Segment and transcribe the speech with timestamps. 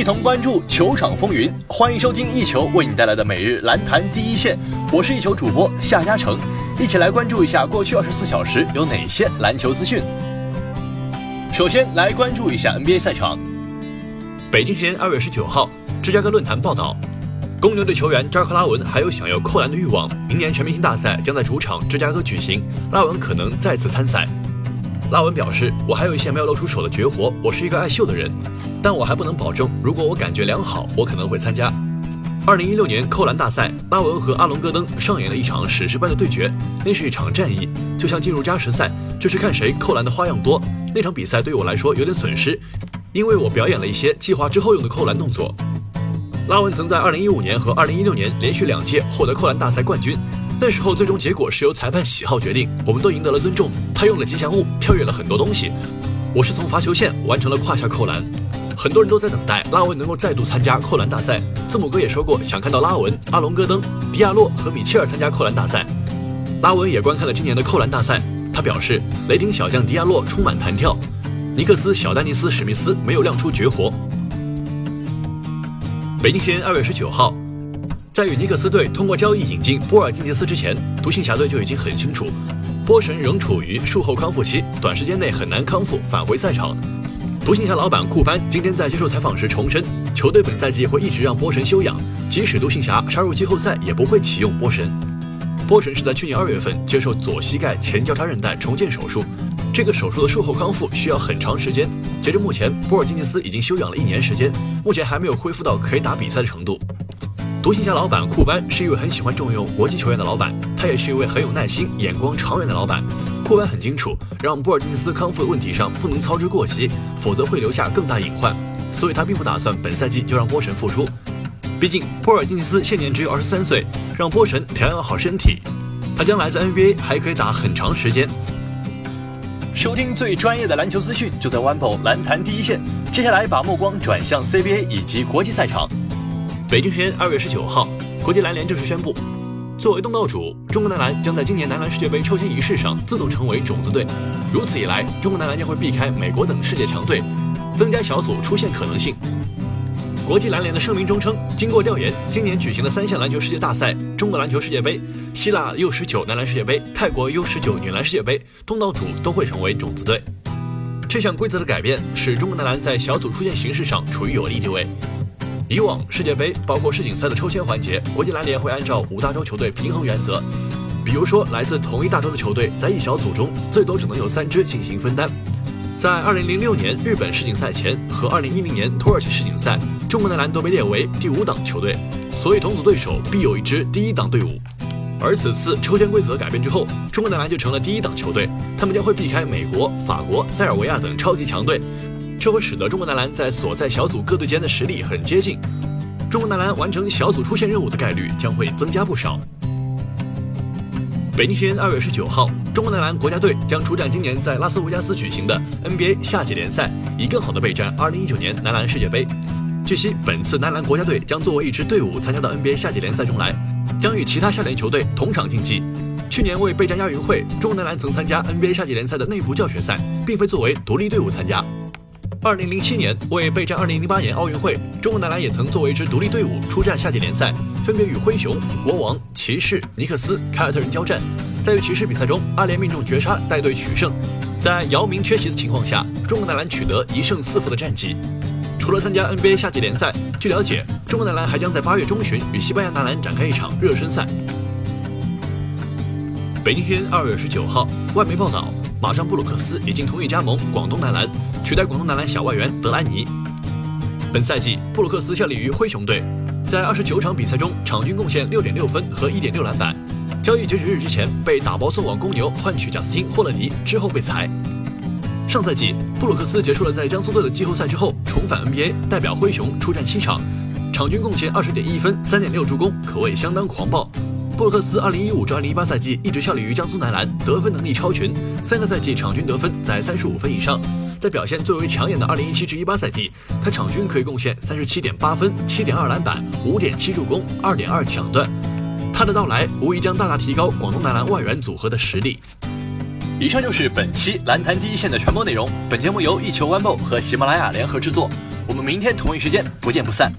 [0.00, 1.52] 一同关注球场风云。
[1.68, 4.58] 欢迎收听一球为你带来的每日篮坛第一线，
[4.90, 6.38] 我是一球主播夏嘉诚，
[6.80, 10.02] 一起来关注一下过去二十四小时有哪些篮球资讯。
[11.52, 13.38] 首先来关注一下 NBA 赛场。
[14.50, 15.68] 北京时间二月十九号，
[16.02, 16.96] 芝加哥论坛报道，
[17.60, 20.08] 公牛队球员扎克拉文还有想要扣篮的欲望。
[20.26, 24.26] 明年全明星大赛将在主场芝加哥举行，拉文可能再次参赛。
[25.12, 28.30] 拉文表示：“我还有一些没有露出手的绝活，我是一个爱秀的人，
[28.82, 29.70] 但我还不能保证。
[29.82, 31.72] 如果我感觉良好，我可能会参加。”
[32.46, 36.50] 二零一六年扣篮大赛，拉文和阿隆戈登上演了一场史诗般的对决，
[36.84, 40.60] 那是一场战役，就像进入加时赛，就是看谁扣篮的花样多。
[40.94, 42.58] 那场比赛对我来说有点损失，
[43.12, 45.54] 因为我表演了一些计划之后用的扣篮动作。
[46.48, 50.18] 拉文曾在二零一五年和二零一六年连续两届获得扣篮大赛冠军。
[50.58, 53.70] 那时候最终结果是由裁判喜好决定，我们都赢得了尊重。
[53.94, 55.70] 他用了吉祥物，跳跃了很多东西。
[56.34, 58.24] 我是从罚球线完成了胯下扣篮。
[58.82, 61.38] 很多人都在等待拉文能够再度参加扣篮大赛。
[61.68, 63.78] 字母哥也说过想看到拉文、阿隆戈登、
[64.10, 65.84] 迪亚洛和米切尔参加扣篮大赛。
[66.62, 68.22] 拉文也观看了今年的扣篮大赛，
[68.54, 70.96] 他表示雷霆小将迪亚洛充满弹跳，
[71.54, 73.92] 尼克斯小丹尼斯史密斯没有亮出绝活。
[76.22, 77.34] 北京时间二月十九号。
[78.14, 82.28] 在与尼克斯队通过交易引进波尔津吉斯之前，独行侠队就已经很清楚，
[82.86, 86.74] 波神仍处于术后康复期，短时间内很难康复返回赛场。
[87.44, 89.82] 独行侠老板库班今天在接受采访时重申，
[90.14, 94.88] 球队本赛季会一直让波神休养，即使独行侠杀入季后赛也不会启用波神。
[95.66, 99.24] 波神是在去年二月份接受左膝盖前交叉韧带重建手术，
[99.72, 101.88] 这个手术的术后康复需要很长时间。
[102.22, 104.52] 截至目前，波尔津吉斯已经休养了一年时间，
[104.84, 106.78] 目前还没有恢复到可以打比赛的程度。
[107.62, 113.04] 独行侠老板库班是一位很喜欢重用国际球员的老板，他也是一位很有耐心、眼光长远的老板。
[113.44, 116.88] 库班很清楚，让波尔津吉斯康复的问题上不能操之过急，
[117.20, 118.56] 否则会留下更大隐患。
[118.92, 121.06] 所以他并不打算本赛季就让波神复出。
[121.78, 123.84] 毕竟波尔津吉斯现年只有二十三岁，
[124.18, 125.58] 让波神调养好身体，
[126.16, 128.26] 他将来在 NBA 还可以打很长时间。
[129.74, 132.80] 收听最专业的篮球资讯，就在 o n e b o 篮坛第一线。
[133.12, 135.86] 接下来把目光转向 CBA 以及国际赛场。
[136.70, 137.88] 北京时间二月十九号，
[138.22, 139.12] 国际篮联正式宣布，
[139.76, 144.06] 作为东道主，中国男篮将在今年男篮世界杯抽签仪式上自动成为种子队。
[144.52, 147.20] 如此一来，中国男篮将会避开美国等世界强队，
[147.76, 149.16] 增加小组出线可能性。
[150.24, 155.00] 国际篮联的声明中称，经过调研，今年举行的三项篮球世界大赛——中国篮球世界杯、
[155.34, 160.22] 希腊 U 十九男篮世界杯、泰国 U 十九女篮世界杯，东道主都会成为种子队。
[161.08, 164.86] 这项规则的改变使中国男篮在小组出线形势上处于有利地位。
[165.70, 170.42] 以往世界杯包括世锦赛的抽签环节，国际篮联会按照五大洲球队平衡原则，
[171.04, 175.30] 比如说来自同一大洲的球队在一小组中最多只能有三支进行分担。
[175.96, 179.78] 在二零零六年日本世锦赛前和二零一零年土耳其世锦赛，
[180.08, 181.96] 中国男篮都被列为第五档球队，
[182.32, 184.58] 所以同组对手必有一支第一档队伍。
[185.20, 191.80] 而此次抽签规则改变之后，中国男篮就成了第一档球队，他们将会避开美国、法国、塞尔维亚等超级强队。
[192.40, 195.60] 这会使得中国男篮在所在小组各队间的实力很接近，
[196.30, 199.38] 中国男篮完成小组出线任务的概率将会增加不少。
[201.36, 209.26] 北京时间二月十九号，中国男篮国家队将出战今年在拉斯维加斯举行的 NBA 夏季联赛，以更好的备战二零一九年男篮世界杯。
[209.84, 213.54] 据悉，本次男篮国家队将作为一支队伍参加到 NBA 夏季联赛中来，
[214.00, 215.82] 将与其他夏联球队同场竞技。
[216.30, 221.62] 去年为备战亚运会，中国男篮曾参加 NBA 夏季联赛的内部教学赛，并非作为独立队伍参加。
[222.42, 227.52] 二零零七年为备战二零零八年奥运会，中国男篮也曾作为一支独立队伍出战夏季联赛，
[227.84, 231.20] 分别与灰熊、国王、骑士、尼克斯、凯尔特人交战。
[231.62, 234.10] 在与骑士比赛中，阿联命中绝杀带队取胜。
[234.58, 238.16] 在姚明缺席的情况下，中国男篮取得一胜四负的战绩。
[238.78, 244.26] 除了参加 NBA 夏季联赛，据了解，中国男篮还将在八月中旬与西班牙男篮展开一场热身赛。
[246.64, 251.26] 北京时间二月十九号，外媒报道，马上布鲁克斯已经同意加盟广东男篮。
[251.64, 253.26] 取代广东男篮小外援德莱尼。
[254.32, 256.22] 本赛季，布鲁克斯效力于灰熊队，
[256.68, 259.96] 在二十九场比赛中，场均贡献六点六分和一点六篮板。
[260.42, 264.48] 交易截止日之前，被打包送往公牛换取贾斯汀·霍勒尼，之后被裁。
[265.48, 270.40] 上赛季，布鲁克斯结束了在江苏队的季后赛之后，重返 NBA，代表灰熊出战七场，
[270.92, 274.10] 场均贡献二十点一分、三点六助攻，可谓相当狂暴。
[274.60, 280.78] 布鲁克斯二零一五至二零一八赛季一直效力于江苏男篮，得分能力超群，三个赛季场均得分在三十五分以上。
[281.18, 283.32] 在表现最为抢眼的2017至18赛季，
[283.64, 288.46] 他场均可以贡献37.8分、7.2篮板、5.7助攻、2.2抢断。
[289.14, 292.38] 他的到来无疑将大大提高广东男篮外援组合的实力。
[293.40, 295.66] 以上就是本期篮坛第一线的全部内容。
[295.88, 298.28] 本节目由一球 One b 和喜马拉雅联合制作。
[298.68, 300.30] 我们明天同一时间不见不散。